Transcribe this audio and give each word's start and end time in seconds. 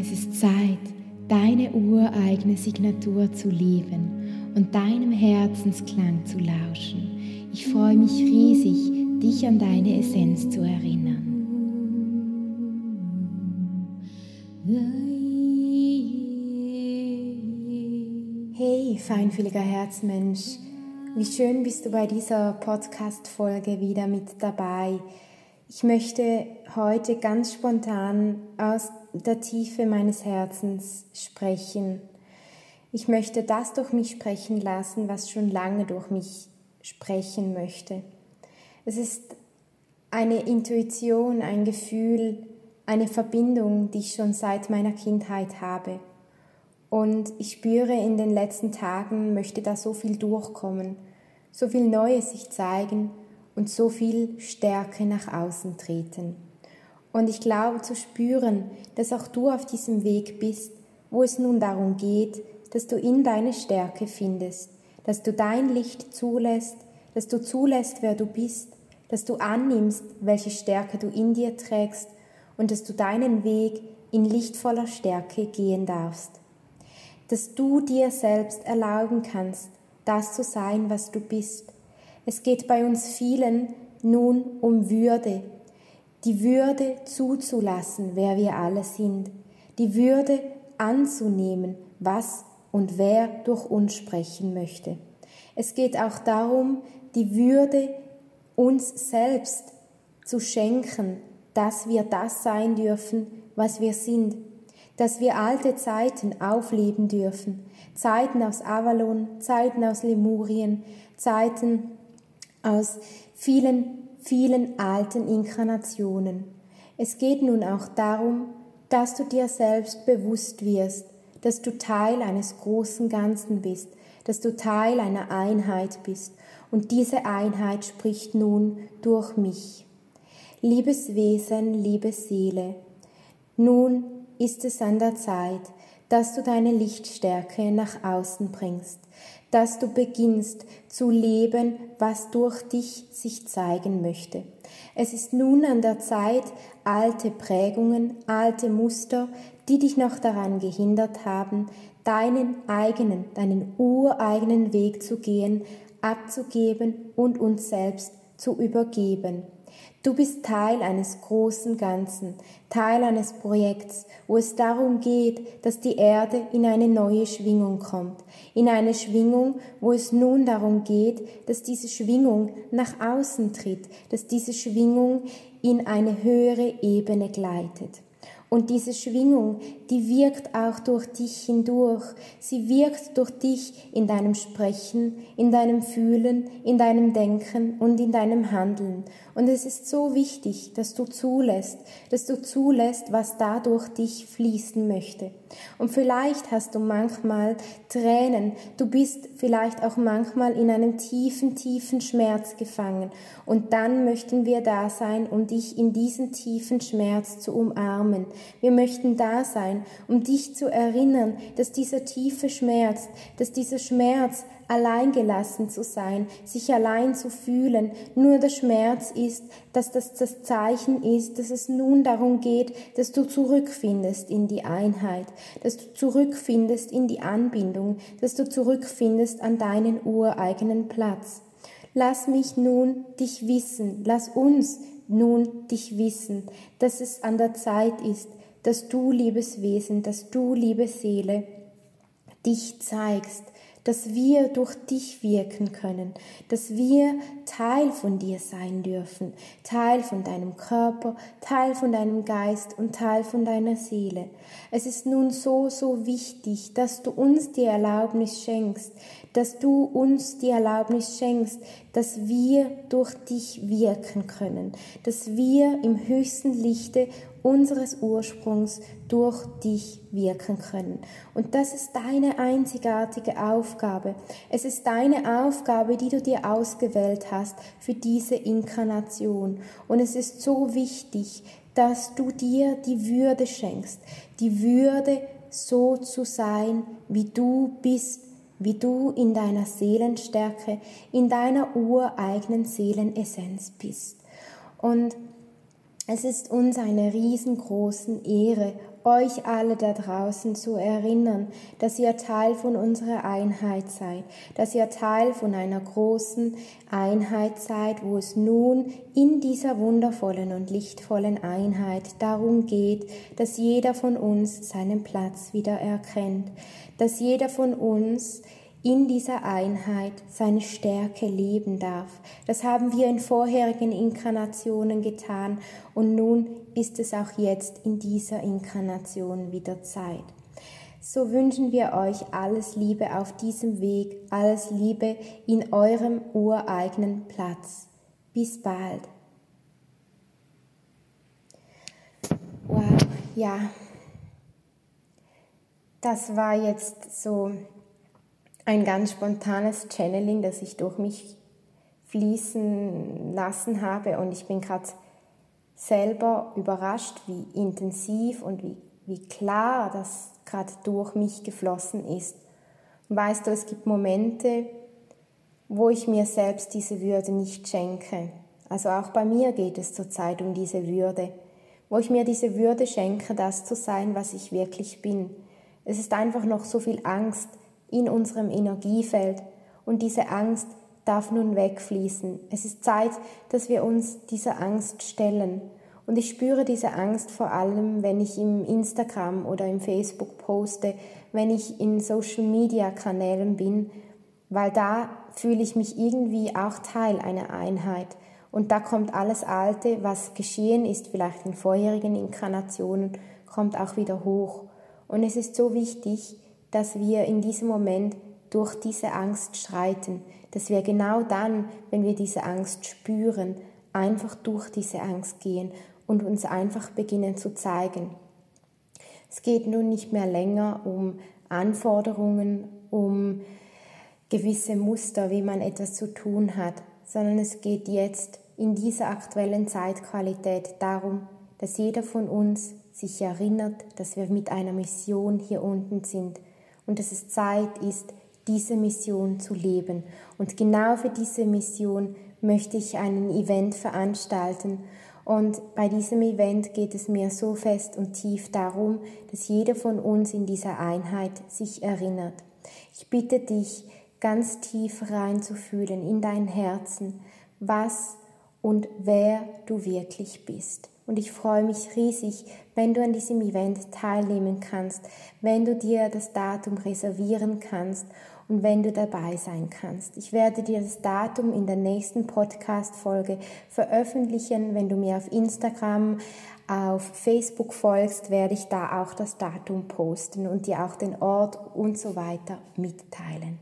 Es 0.00 0.10
ist 0.10 0.40
Zeit, 0.40 0.78
deine 1.28 1.70
ureigene 1.70 2.56
Signatur 2.56 3.32
zu 3.32 3.48
leben 3.48 4.52
und 4.56 4.74
deinem 4.74 5.12
Herzensklang 5.12 6.26
zu 6.26 6.38
lauschen. 6.38 7.48
Ich 7.52 7.68
freue 7.68 7.96
mich 7.96 8.12
riesig, 8.12 9.20
dich 9.20 9.46
an 9.46 9.58
deine 9.58 10.00
Essenz 10.00 10.50
zu 10.50 10.62
erinnern. 10.62 11.24
Hey, 18.56 18.98
feinfühliger 18.98 19.60
Herzmensch, 19.60 20.58
wie 21.14 21.24
schön 21.24 21.62
bist 21.62 21.86
du 21.86 21.90
bei 21.90 22.06
dieser 22.06 22.54
Podcast-Folge 22.54 23.80
wieder 23.80 24.08
mit 24.08 24.24
dabei. 24.40 24.98
Ich 25.68 25.84
möchte 25.84 26.46
heute 26.74 27.16
ganz 27.16 27.54
spontan 27.54 28.36
aus 28.58 28.90
der 29.14 29.40
Tiefe 29.40 29.86
meines 29.86 30.24
Herzens 30.24 31.06
sprechen. 31.14 32.02
Ich 32.90 33.06
möchte 33.06 33.44
das 33.44 33.72
durch 33.72 33.92
mich 33.92 34.10
sprechen 34.10 34.60
lassen, 34.60 35.08
was 35.08 35.30
schon 35.30 35.50
lange 35.50 35.84
durch 35.84 36.10
mich 36.10 36.48
sprechen 36.82 37.54
möchte. 37.54 38.02
Es 38.84 38.96
ist 38.96 39.36
eine 40.10 40.40
Intuition, 40.42 41.42
ein 41.42 41.64
Gefühl, 41.64 42.46
eine 42.86 43.08
Verbindung, 43.08 43.90
die 43.90 43.98
ich 43.98 44.14
schon 44.14 44.32
seit 44.32 44.68
meiner 44.68 44.92
Kindheit 44.92 45.60
habe. 45.60 46.00
Und 46.90 47.32
ich 47.38 47.52
spüre 47.52 47.92
in 47.92 48.16
den 48.16 48.30
letzten 48.30 48.72
Tagen 48.72 49.32
möchte 49.32 49.62
da 49.62 49.74
so 49.74 49.94
viel 49.94 50.16
durchkommen, 50.16 50.96
so 51.50 51.68
viel 51.68 51.88
Neues 51.88 52.30
sich 52.30 52.50
zeigen 52.50 53.10
und 53.54 53.70
so 53.70 53.88
viel 53.88 54.38
Stärke 54.40 55.04
nach 55.04 55.32
außen 55.32 55.78
treten. 55.78 56.36
Und 57.14 57.30
ich 57.30 57.38
glaube 57.38 57.80
zu 57.80 57.94
spüren, 57.94 58.72
dass 58.96 59.12
auch 59.12 59.28
du 59.28 59.48
auf 59.48 59.64
diesem 59.66 60.02
Weg 60.02 60.40
bist, 60.40 60.72
wo 61.12 61.22
es 61.22 61.38
nun 61.38 61.60
darum 61.60 61.96
geht, 61.96 62.42
dass 62.72 62.88
du 62.88 62.96
in 62.96 63.22
deine 63.22 63.52
Stärke 63.52 64.08
findest, 64.08 64.70
dass 65.04 65.22
du 65.22 65.32
dein 65.32 65.72
Licht 65.72 66.12
zulässt, 66.12 66.76
dass 67.14 67.28
du 67.28 67.40
zulässt, 67.40 68.02
wer 68.02 68.16
du 68.16 68.26
bist, 68.26 68.70
dass 69.10 69.24
du 69.24 69.36
annimmst, 69.36 70.02
welche 70.22 70.50
Stärke 70.50 70.98
du 70.98 71.06
in 71.06 71.34
dir 71.34 71.56
trägst 71.56 72.08
und 72.56 72.72
dass 72.72 72.82
du 72.82 72.92
deinen 72.92 73.44
Weg 73.44 73.80
in 74.10 74.24
lichtvoller 74.24 74.88
Stärke 74.88 75.46
gehen 75.46 75.86
darfst. 75.86 76.32
Dass 77.28 77.54
du 77.54 77.80
dir 77.80 78.10
selbst 78.10 78.66
erlauben 78.66 79.22
kannst, 79.22 79.68
das 80.04 80.34
zu 80.34 80.42
sein, 80.42 80.90
was 80.90 81.12
du 81.12 81.20
bist, 81.20 81.72
es 82.26 82.42
geht 82.42 82.66
bei 82.66 82.84
uns 82.84 83.06
vielen 83.06 83.68
nun 84.02 84.42
um 84.60 84.90
Würde, 84.90 85.44
die 86.24 86.42
Würde 86.42 86.96
zuzulassen, 87.04 88.12
wer 88.14 88.36
wir 88.36 88.56
alle 88.56 88.84
sind, 88.84 89.30
die 89.78 89.94
Würde 89.94 90.40
anzunehmen, 90.78 91.76
was 92.00 92.44
und 92.72 92.98
wer 92.98 93.28
durch 93.44 93.70
uns 93.70 93.94
sprechen 93.94 94.54
möchte. 94.54 94.98
Es 95.54 95.74
geht 95.74 95.96
auch 95.98 96.18
darum, 96.18 96.82
die 97.14 97.34
Würde 97.34 97.94
uns 98.56 99.10
selbst 99.10 99.72
zu 100.24 100.40
schenken, 100.40 101.18
dass 101.52 101.88
wir 101.88 102.02
das 102.02 102.42
sein 102.42 102.74
dürfen, 102.74 103.26
was 103.54 103.80
wir 103.80 103.92
sind, 103.92 104.36
dass 104.96 105.20
wir 105.20 105.36
alte 105.36 105.76
Zeiten 105.76 106.40
aufleben 106.40 107.08
dürfen, 107.08 107.66
Zeiten 107.94 108.42
aus 108.42 108.62
Avalon, 108.62 109.40
Zeiten 109.40 109.84
aus 109.84 110.02
Lemurien, 110.02 110.82
Zeiten 111.16 111.92
aus 112.62 112.98
vielen, 113.34 114.03
vielen 114.24 114.78
alten 114.78 115.28
Inkarnationen. 115.28 116.44
Es 116.96 117.18
geht 117.18 117.42
nun 117.42 117.62
auch 117.62 117.88
darum, 117.88 118.46
dass 118.88 119.16
du 119.16 119.24
dir 119.24 119.48
selbst 119.48 120.06
bewusst 120.06 120.64
wirst, 120.64 121.06
dass 121.42 121.60
du 121.60 121.76
Teil 121.76 122.22
eines 122.22 122.56
großen 122.58 123.08
Ganzen 123.08 123.60
bist, 123.60 123.88
dass 124.24 124.40
du 124.40 124.56
Teil 124.56 124.98
einer 124.98 125.30
Einheit 125.30 126.02
bist 126.04 126.34
und 126.70 126.90
diese 126.90 127.26
Einheit 127.26 127.84
spricht 127.84 128.34
nun 128.34 128.78
durch 129.02 129.36
mich. 129.36 129.86
Liebes 130.62 131.14
Wesen, 131.14 131.74
liebe 131.74 132.12
Seele, 132.12 132.76
nun 133.56 134.04
ist 134.38 134.64
es 134.64 134.80
an 134.80 134.98
der 134.98 135.14
Zeit, 135.16 135.60
dass 136.08 136.34
du 136.34 136.42
deine 136.42 136.72
Lichtstärke 136.72 137.70
nach 137.70 138.02
außen 138.02 138.50
bringst, 138.52 139.00
dass 139.54 139.78
du 139.78 139.86
beginnst 139.86 140.66
zu 140.88 141.10
leben, 141.10 141.76
was 142.00 142.32
durch 142.32 142.60
dich 142.62 143.06
sich 143.12 143.46
zeigen 143.46 144.02
möchte. 144.02 144.42
Es 144.96 145.12
ist 145.12 145.32
nun 145.32 145.64
an 145.64 145.80
der 145.80 146.00
Zeit, 146.00 146.42
alte 146.82 147.30
Prägungen, 147.30 148.16
alte 148.26 148.68
Muster, 148.68 149.28
die 149.68 149.78
dich 149.78 149.96
noch 149.96 150.18
daran 150.18 150.58
gehindert 150.58 151.24
haben, 151.24 151.66
deinen 152.02 152.56
eigenen, 152.66 153.26
deinen 153.34 153.74
ureigenen 153.78 154.72
Weg 154.72 155.04
zu 155.04 155.18
gehen, 155.18 155.62
abzugeben 156.00 157.12
und 157.14 157.38
uns 157.38 157.68
selbst 157.68 158.12
zu 158.36 158.56
übergeben. 158.56 159.44
Du 160.04 160.12
bist 160.12 160.44
Teil 160.44 160.82
eines 160.82 161.22
großen 161.22 161.78
Ganzen, 161.78 162.34
Teil 162.68 163.02
eines 163.04 163.32
Projekts, 163.32 164.04
wo 164.26 164.36
es 164.36 164.54
darum 164.54 165.00
geht, 165.00 165.64
dass 165.64 165.80
die 165.80 165.96
Erde 165.96 166.42
in 166.52 166.66
eine 166.66 166.88
neue 166.88 167.24
Schwingung 167.24 167.78
kommt, 167.78 168.22
in 168.52 168.68
eine 168.68 168.92
Schwingung, 168.92 169.54
wo 169.80 169.92
es 169.92 170.12
nun 170.12 170.44
darum 170.44 170.84
geht, 170.84 171.48
dass 171.48 171.62
diese 171.62 171.88
Schwingung 171.88 172.50
nach 172.70 173.00
außen 173.00 173.54
tritt, 173.54 173.88
dass 174.10 174.26
diese 174.26 174.52
Schwingung 174.52 175.22
in 175.62 175.86
eine 175.86 176.22
höhere 176.22 176.74
Ebene 176.82 177.30
gleitet. 177.30 178.02
Und 178.54 178.70
diese 178.70 178.92
Schwingung, 178.92 179.58
die 179.90 180.06
wirkt 180.06 180.54
auch 180.54 180.78
durch 180.78 181.08
dich 181.08 181.38
hindurch. 181.38 182.04
Sie 182.38 182.68
wirkt 182.68 183.18
durch 183.18 183.32
dich 183.32 183.90
in 183.92 184.06
deinem 184.06 184.36
Sprechen, 184.36 185.16
in 185.36 185.50
deinem 185.50 185.82
Fühlen, 185.82 186.48
in 186.62 186.78
deinem 186.78 187.12
Denken 187.12 187.80
und 187.80 187.98
in 187.98 188.12
deinem 188.12 188.52
Handeln. 188.52 189.02
Und 189.34 189.48
es 189.48 189.66
ist 189.66 189.88
so 189.88 190.14
wichtig, 190.14 190.72
dass 190.74 190.94
du 190.94 191.04
zulässt, 191.04 191.80
dass 192.10 192.26
du 192.26 192.40
zulässt, 192.40 193.10
was 193.10 193.38
da 193.38 193.58
durch 193.58 193.88
dich 193.88 194.26
fließen 194.26 194.86
möchte. 194.86 195.32
Und 195.78 195.90
vielleicht 195.90 196.52
hast 196.52 196.74
du 196.74 196.78
manchmal 196.78 197.56
Tränen, 197.88 198.52
du 198.76 198.86
bist 198.86 199.28
vielleicht 199.36 199.82
auch 199.82 199.96
manchmal 199.96 200.52
in 200.52 200.70
einem 200.70 200.98
tiefen, 200.98 201.56
tiefen 201.56 202.00
Schmerz 202.00 202.56
gefangen. 202.56 203.10
Und 203.46 203.72
dann 203.72 204.04
möchten 204.04 204.46
wir 204.46 204.60
da 204.60 204.88
sein, 204.88 205.26
um 205.26 205.46
dich 205.46 205.76
in 205.76 205.92
diesen 205.92 206.32
tiefen 206.32 206.80
Schmerz 206.80 207.40
zu 207.40 207.52
umarmen. 207.52 208.26
Wir 208.60 208.70
möchten 208.70 209.16
da 209.16 209.44
sein, 209.44 209.84
um 210.08 210.22
dich 210.22 210.54
zu 210.54 210.70
erinnern, 210.70 211.36
dass 211.56 211.72
dieser 211.72 212.04
tiefe 212.04 212.48
Schmerz, 212.48 213.08
dass 213.38 213.52
dieser 213.52 213.78
Schmerz 213.78 214.44
allein 214.68 215.12
gelassen 215.12 215.68
zu 215.68 215.82
sein, 215.82 216.26
sich 216.44 216.72
allein 216.72 217.14
zu 217.14 217.30
fühlen, 217.30 217.92
nur 218.14 218.38
der 218.38 218.48
Schmerz 218.48 219.10
ist, 219.10 219.44
dass 219.72 219.90
das 219.90 220.14
das 220.14 220.42
Zeichen 220.42 221.02
ist, 221.02 221.38
dass 221.38 221.50
es 221.50 221.68
nun 221.68 222.04
darum 222.04 222.40
geht, 222.40 222.72
dass 222.96 223.12
du 223.12 223.24
zurückfindest 223.24 224.30
in 224.30 224.48
die 224.48 224.64
Einheit, 224.64 225.26
dass 225.62 225.76
du 225.76 225.92
zurückfindest 225.94 226.92
in 226.92 227.08
die 227.08 227.20
Anbindung, 227.20 227.98
dass 228.20 228.34
du 228.34 228.48
zurückfindest 228.48 229.40
an 229.42 229.58
deinen 229.58 230.00
ureigenen 230.04 230.88
Platz. 230.88 231.42
Lass 231.96 232.26
mich 232.26 232.56
nun 232.56 233.04
dich 233.20 233.46
wissen, 233.46 234.02
lass 234.04 234.28
uns 234.28 234.80
nun 235.08 235.68
dich 235.68 235.98
wissen, 235.98 236.44
dass 236.78 237.00
es 237.00 237.22
an 237.22 237.38
der 237.38 237.54
Zeit 237.54 238.00
ist, 238.00 238.28
dass 238.62 238.88
du, 238.88 239.12
liebes 239.12 239.60
Wesen, 239.62 240.02
dass 240.02 240.30
du, 240.30 240.54
liebe 240.54 240.88
Seele, 240.88 241.44
dich 242.44 242.80
zeigst, 242.80 243.44
dass 243.84 244.14
wir 244.14 244.48
durch 244.48 244.74
dich 244.86 245.22
wirken 245.22 245.72
können, 245.72 246.14
dass 246.48 246.74
wir 246.74 247.16
Teil 247.44 247.92
von 247.92 248.18
dir 248.18 248.38
sein 248.38 248.82
dürfen, 248.82 249.34
Teil 249.62 250.02
von 250.02 250.24
deinem 250.24 250.56
Körper, 250.56 251.16
Teil 251.42 251.74
von 251.74 251.92
deinem 251.92 252.24
Geist 252.24 252.78
und 252.78 252.94
Teil 252.94 253.24
von 253.24 253.44
deiner 253.44 253.76
Seele. 253.76 254.30
Es 254.70 254.86
ist 254.86 255.04
nun 255.04 255.30
so, 255.30 255.68
so 255.68 256.06
wichtig, 256.06 256.72
dass 256.72 257.02
du 257.02 257.10
uns 257.10 257.52
die 257.52 257.64
Erlaubnis 257.64 258.42
schenkst, 258.42 258.92
dass 259.34 259.58
du 259.58 259.84
uns 259.84 260.38
die 260.38 260.50
Erlaubnis 260.50 261.18
schenkst, 261.18 261.60
dass 261.92 262.26
wir 262.26 262.70
durch 262.88 263.12
dich 263.28 263.68
wirken 263.68 264.26
können, 264.26 264.72
dass 265.02 265.36
wir 265.36 265.80
im 265.82 266.08
höchsten 266.08 266.54
Lichte 266.54 267.08
unseres 267.42 267.98
Ursprungs 268.00 268.80
durch 269.08 269.44
dich 269.62 270.00
wirken 270.12 270.58
können. 270.58 271.00
Und 271.34 271.54
das 271.54 271.74
ist 271.74 271.90
deine 271.92 272.38
einzigartige 272.38 273.38
Aufgabe. 273.38 274.14
Es 274.48 274.64
ist 274.64 274.86
deine 274.86 275.44
Aufgabe, 275.44 275.98
die 275.98 276.08
du 276.08 276.22
dir 276.22 276.50
ausgewählt 276.50 277.30
hast 277.30 277.56
für 277.80 277.92
diese 277.92 278.36
Inkarnation. 278.36 279.58
Und 279.88 280.00
es 280.00 280.16
ist 280.16 280.40
so 280.40 280.74
wichtig, 280.74 281.42
dass 281.74 282.14
du 282.14 282.30
dir 282.30 282.76
die 282.86 283.08
Würde 283.10 283.46
schenkst, 283.46 284.00
die 284.40 284.62
Würde 284.62 285.20
so 285.50 285.96
zu 285.96 286.24
sein, 286.24 286.84
wie 287.08 287.24
du 287.24 287.76
bist, 287.82 288.22
wie 288.58 288.74
du 288.74 289.10
in 289.10 289.34
deiner 289.34 289.66
Seelenstärke, 289.66 290.80
in 291.12 291.28
deiner 291.28 291.76
ureigenen 291.76 292.64
Seelenessenz 292.64 293.70
bist. 293.70 294.18
Und 294.78 295.16
es 296.06 296.24
ist 296.24 296.50
uns 296.50 296.76
eine 296.76 297.14
riesengroße 297.14 298.20
Ehre, 298.26 298.74
euch 299.04 299.46
alle 299.46 299.76
da 299.76 299.92
draußen 299.92 300.54
zu 300.54 300.76
erinnern, 300.76 301.48
dass 301.78 301.98
ihr 301.98 302.16
Teil 302.16 302.54
von 302.54 302.76
unserer 302.76 303.24
Einheit 303.24 303.90
seid, 303.90 304.24
dass 304.54 304.74
ihr 304.74 304.90
Teil 304.90 305.32
von 305.32 305.54
einer 305.54 305.80
großen 305.80 306.56
Einheit 306.90 307.58
seid, 307.58 308.02
wo 308.02 308.18
es 308.18 308.36
nun 308.36 308.92
in 309.14 309.40
dieser 309.40 309.78
wundervollen 309.78 310.52
und 310.52 310.70
lichtvollen 310.70 311.42
Einheit 311.42 312.02
darum 312.18 312.66
geht, 312.66 313.06
dass 313.36 313.56
jeder 313.56 313.94
von 313.94 314.16
uns 314.16 314.68
seinen 314.68 315.04
Platz 315.04 315.52
wieder 315.52 315.78
erkennt, 315.78 316.50
dass 316.98 317.20
jeder 317.20 317.48
von 317.48 317.72
uns 317.72 318.42
in 318.84 319.08
dieser 319.08 319.44
Einheit 319.44 320.12
seine 320.28 320.60
Stärke 320.60 321.26
leben 321.26 321.78
darf. 321.78 322.20
Das 322.46 322.62
haben 322.62 322.92
wir 322.92 323.06
in 323.06 323.18
vorherigen 323.18 323.92
Inkarnationen 323.92 325.00
getan 325.00 325.58
und 325.94 326.14
nun 326.14 326.48
ist 326.74 326.98
es 326.98 327.14
auch 327.14 327.38
jetzt 327.38 327.80
in 327.86 327.98
dieser 327.98 328.42
Inkarnation 328.42 329.52
wieder 329.52 329.82
Zeit. 329.82 330.24
So 331.00 331.30
wünschen 331.32 331.72
wir 331.72 331.94
euch 331.94 332.32
alles 332.32 332.76
Liebe 332.76 333.16
auf 333.18 333.34
diesem 333.36 333.80
Weg, 333.80 334.16
alles 334.28 334.70
Liebe 334.70 335.16
in 335.46 335.72
eurem 335.72 336.20
ureigenen 336.34 337.26
Platz. 337.26 337.88
Bis 338.34 338.60
bald. 338.60 339.08
Wow, 342.66 342.98
ja. 343.34 343.60
Das 346.02 346.36
war 346.36 346.54
jetzt 346.54 347.22
so 347.22 347.50
ein 348.64 348.84
ganz 348.84 349.12
spontanes 349.12 349.88
Channeling, 349.94 350.42
das 350.42 350.62
ich 350.62 350.76
durch 350.76 350.98
mich 350.98 351.36
fließen 352.06 353.34
lassen 353.34 353.82
habe 353.82 354.18
und 354.18 354.32
ich 354.32 354.46
bin 354.46 354.60
gerade 354.60 354.88
selber 355.74 356.52
überrascht, 356.56 357.20
wie 357.26 357.58
intensiv 357.58 358.42
und 358.42 358.62
wie, 358.62 358.76
wie 359.06 359.26
klar 359.26 359.90
das 359.92 360.30
gerade 360.44 360.72
durch 360.84 361.14
mich 361.14 361.42
geflossen 361.42 362.06
ist. 362.06 362.36
Und 363.08 363.16
weißt 363.16 363.46
du, 363.46 363.50
es 363.50 363.66
gibt 363.66 363.86
Momente, 363.86 364.66
wo 365.68 365.90
ich 365.90 366.06
mir 366.06 366.26
selbst 366.26 366.72
diese 366.74 367.00
Würde 367.00 367.32
nicht 367.32 367.68
schenke. 367.68 368.30
Also 368.68 368.90
auch 368.90 369.08
bei 369.08 369.24
mir 369.24 369.52
geht 369.52 369.78
es 369.78 369.92
zurzeit 369.92 370.40
um 370.40 370.54
diese 370.54 370.86
Würde, 370.86 371.32
wo 371.88 371.98
ich 371.98 372.10
mir 372.10 372.24
diese 372.24 372.54
Würde 372.54 372.86
schenke, 372.86 373.34
das 373.34 373.64
zu 373.64 373.74
sein, 373.74 374.14
was 374.14 374.32
ich 374.32 374.52
wirklich 374.52 375.02
bin. 375.02 375.30
Es 375.84 375.98
ist 375.98 376.12
einfach 376.12 376.44
noch 376.44 376.64
so 376.64 376.78
viel 376.80 377.00
Angst, 377.04 377.48
in 377.90 378.08
unserem 378.08 378.50
Energiefeld 378.50 379.42
und 379.84 380.02
diese 380.02 380.28
Angst 380.28 380.68
darf 381.04 381.30
nun 381.30 381.56
wegfließen. 381.56 382.40
Es 382.50 382.64
ist 382.64 382.82
Zeit, 382.82 383.10
dass 383.50 383.68
wir 383.68 383.84
uns 383.84 384.26
dieser 384.26 384.60
Angst 384.60 385.02
stellen. 385.02 385.60
Und 386.06 386.18
ich 386.18 386.28
spüre 386.30 386.64
diese 386.64 386.92
Angst 386.92 387.30
vor 387.30 387.50
allem, 387.50 388.02
wenn 388.02 388.20
ich 388.20 388.38
im 388.38 388.64
Instagram 388.64 389.46
oder 389.46 389.66
im 389.66 389.80
Facebook 389.80 390.38
poste, 390.38 390.94
wenn 391.32 391.50
ich 391.50 391.80
in 391.80 392.00
Social 392.00 392.44
Media 392.44 392.90
Kanälen 392.90 393.56
bin, 393.56 393.90
weil 394.50 394.70
da 394.70 395.08
fühle 395.32 395.62
ich 395.62 395.76
mich 395.76 395.98
irgendwie 395.98 396.54
auch 396.54 396.78
Teil 396.78 397.18
einer 397.18 397.50
Einheit. 397.50 398.08
Und 398.50 398.70
da 398.70 398.80
kommt 398.80 399.14
alles 399.14 399.42
Alte, 399.42 399.98
was 400.02 400.34
geschehen 400.34 400.84
ist, 400.84 401.08
vielleicht 401.08 401.44
in 401.44 401.54
vorherigen 401.54 402.14
Inkarnationen, 402.14 403.12
kommt 403.46 403.78
auch 403.78 403.96
wieder 403.96 404.24
hoch. 404.24 404.64
Und 405.08 405.22
es 405.22 405.36
ist 405.36 405.56
so 405.56 405.74
wichtig, 405.74 406.38
dass 406.74 406.98
wir 406.98 407.24
in 407.24 407.40
diesem 407.40 407.68
Moment 407.68 408.16
durch 408.50 408.74
diese 408.74 409.12
Angst 409.12 409.56
streiten, 409.56 410.22
dass 410.50 410.70
wir 410.70 410.82
genau 410.82 411.22
dann, 411.22 411.68
wenn 411.90 412.02
wir 412.02 412.16
diese 412.16 412.42
Angst 412.42 412.84
spüren, 412.84 413.54
einfach 413.92 414.34
durch 414.34 414.70
diese 414.70 415.00
Angst 415.00 415.38
gehen 415.38 415.70
und 416.08 416.24
uns 416.24 416.44
einfach 416.44 416.90
beginnen 416.90 417.36
zu 417.36 417.54
zeigen. 417.54 418.10
Es 419.30 419.42
geht 419.42 419.68
nun 419.68 419.88
nicht 419.88 420.12
mehr 420.12 420.26
länger 420.26 420.80
um 420.84 421.20
Anforderungen, 421.48 422.68
um 422.90 423.42
gewisse 424.28 424.74
Muster, 424.74 425.30
wie 425.30 425.42
man 425.42 425.60
etwas 425.60 425.94
zu 425.94 426.12
tun 426.12 426.56
hat, 426.56 426.74
sondern 427.04 427.38
es 427.38 427.60
geht 427.60 427.86
jetzt 427.86 428.40
in 428.56 428.74
dieser 428.74 429.10
aktuellen 429.10 429.68
Zeitqualität 429.68 430.74
darum, 430.80 431.28
dass 431.58 431.78
jeder 431.78 432.02
von 432.02 432.28
uns 432.28 432.74
sich 432.90 433.22
erinnert, 433.22 433.84
dass 433.94 434.16
wir 434.16 434.26
mit 434.26 434.50
einer 434.50 434.72
Mission 434.72 435.38
hier 435.38 435.62
unten 435.62 436.02
sind 436.02 436.40
und 436.86 436.98
dass 436.98 437.12
es 437.12 437.28
Zeit 437.28 437.78
ist, 437.78 438.12
diese 438.46 438.76
Mission 438.76 439.40
zu 439.40 439.54
leben. 439.54 440.04
Und 440.38 440.56
genau 440.56 440.96
für 440.96 441.10
diese 441.10 441.46
Mission 441.46 442.16
möchte 442.40 442.76
ich 442.76 442.98
einen 442.98 443.30
Event 443.30 443.74
veranstalten. 443.74 444.80
Und 445.24 445.62
bei 445.74 445.88
diesem 445.88 446.20
Event 446.20 446.74
geht 446.74 446.94
es 446.94 447.08
mir 447.08 447.30
so 447.30 447.54
fest 447.54 447.96
und 447.96 448.12
tief 448.12 448.52
darum, 448.52 449.00
dass 449.30 449.48
jeder 449.48 449.74
von 449.74 449.98
uns 449.98 450.34
in 450.34 450.44
dieser 450.44 450.78
Einheit 450.78 451.32
sich 451.48 451.82
erinnert. 451.82 452.34
Ich 452.94 453.08
bitte 453.08 453.40
dich, 453.40 453.84
ganz 454.20 454.60
tief 454.60 455.10
reinzufühlen 455.10 456.06
in 456.08 456.22
dein 456.22 456.46
Herzen, 456.46 457.20
was 457.60 458.16
und 458.62 458.88
wer 458.98 459.46
du 459.66 459.84
wirklich 459.84 460.46
bist. 460.46 460.88
Und 461.06 461.18
ich 461.18 461.32
freue 461.32 461.62
mich 461.62 461.96
riesig, 461.96 462.46
wenn 462.74 462.94
du 462.94 463.02
an 463.02 463.12
diesem 463.12 463.40
Event 463.42 463.92
teilnehmen 463.92 464.60
kannst, 464.60 465.02
wenn 465.42 465.64
du 465.64 465.74
dir 465.74 466.08
das 466.08 466.32
Datum 466.32 466.78
reservieren 466.78 467.60
kannst 467.60 468.06
und 468.48 468.62
wenn 468.62 468.82
du 468.82 468.92
dabei 468.92 469.36
sein 469.36 469.68
kannst. 469.70 470.16
Ich 470.16 470.32
werde 470.32 470.62
dir 470.62 470.80
das 470.80 471.02
Datum 471.02 471.52
in 471.52 471.66
der 471.66 471.76
nächsten 471.76 472.26
Podcast-Folge 472.26 473.38
veröffentlichen. 473.68 474.74
Wenn 474.74 474.88
du 474.88 474.96
mir 474.96 475.16
auf 475.16 475.30
Instagram, 475.30 476.18
auf 476.66 477.02
Facebook 477.02 477.74
folgst, 477.74 478.30
werde 478.30 478.54
ich 478.54 478.66
da 478.66 479.02
auch 479.02 479.14
das 479.14 479.36
Datum 479.36 479.86
posten 479.88 480.46
und 480.46 480.66
dir 480.66 480.84
auch 480.84 480.96
den 480.96 481.20
Ort 481.20 481.58
und 481.74 481.98
so 481.98 482.16
weiter 482.16 482.58
mitteilen. 482.76 483.58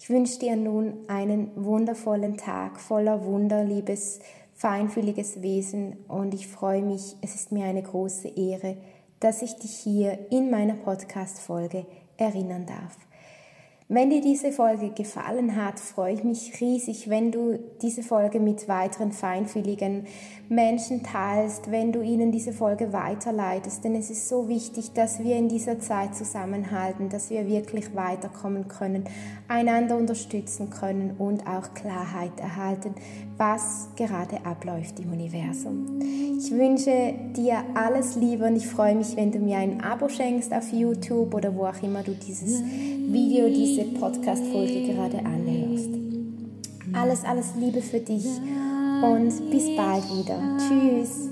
Ich 0.00 0.10
wünsche 0.10 0.40
dir 0.40 0.56
nun 0.56 0.94
einen 1.06 1.52
wundervollen 1.54 2.36
Tag 2.36 2.80
voller 2.80 3.24
Wunder, 3.24 3.62
liebes 3.62 4.18
feinfühliges 4.62 5.42
Wesen 5.42 5.96
und 6.06 6.34
ich 6.34 6.46
freue 6.46 6.82
mich, 6.82 7.16
es 7.20 7.34
ist 7.34 7.50
mir 7.50 7.64
eine 7.64 7.82
große 7.82 8.28
Ehre, 8.28 8.76
dass 9.18 9.42
ich 9.42 9.56
dich 9.56 9.72
hier 9.72 10.30
in 10.30 10.50
meiner 10.50 10.74
Podcast-Folge 10.74 11.84
erinnern 12.16 12.64
darf. 12.64 12.96
Wenn 13.94 14.08
dir 14.08 14.22
diese 14.22 14.52
Folge 14.52 14.88
gefallen 14.88 15.54
hat, 15.54 15.78
freue 15.78 16.14
ich 16.14 16.24
mich 16.24 16.58
riesig, 16.62 17.10
wenn 17.10 17.30
du 17.30 17.58
diese 17.82 18.02
Folge 18.02 18.40
mit 18.40 18.66
weiteren 18.66 19.12
feinfühligen 19.12 20.06
Menschen 20.48 21.02
teilst, 21.02 21.70
wenn 21.70 21.92
du 21.92 22.00
ihnen 22.00 22.32
diese 22.32 22.54
Folge 22.54 22.94
weiterleitest. 22.94 23.84
Denn 23.84 23.94
es 23.94 24.08
ist 24.08 24.30
so 24.30 24.48
wichtig, 24.48 24.92
dass 24.94 25.22
wir 25.22 25.36
in 25.36 25.50
dieser 25.50 25.78
Zeit 25.78 26.14
zusammenhalten, 26.14 27.10
dass 27.10 27.28
wir 27.28 27.46
wirklich 27.46 27.94
weiterkommen 27.94 28.66
können, 28.66 29.04
einander 29.46 29.98
unterstützen 29.98 30.70
können 30.70 31.16
und 31.18 31.46
auch 31.46 31.74
Klarheit 31.74 32.40
erhalten, 32.40 32.94
was 33.36 33.88
gerade 33.96 34.46
abläuft 34.46 35.00
im 35.00 35.12
Universum. 35.12 36.00
Ich 36.00 36.50
wünsche 36.50 37.14
dir 37.36 37.62
alles 37.74 38.16
Liebe 38.16 38.46
und 38.46 38.56
ich 38.56 38.66
freue 38.66 38.94
mich, 38.94 39.16
wenn 39.16 39.32
du 39.32 39.38
mir 39.38 39.58
ein 39.58 39.82
Abo 39.82 40.08
schenkst 40.08 40.52
auf 40.54 40.72
YouTube 40.72 41.34
oder 41.34 41.54
wo 41.54 41.66
auch 41.66 41.82
immer 41.82 42.02
du 42.02 42.12
dieses 42.14 42.62
Video, 42.62 43.48
diese 43.48 43.81
diese 43.82 43.98
Podcast-Folge 43.98 44.92
gerade 44.92 45.18
anhörst. 45.18 45.90
Alles, 46.92 47.24
alles 47.24 47.54
Liebe 47.58 47.80
für 47.80 48.00
dich 48.00 48.26
und 49.02 49.50
bis 49.50 49.76
bald 49.76 50.04
wieder. 50.10 50.38
Tschüss. 50.58 51.31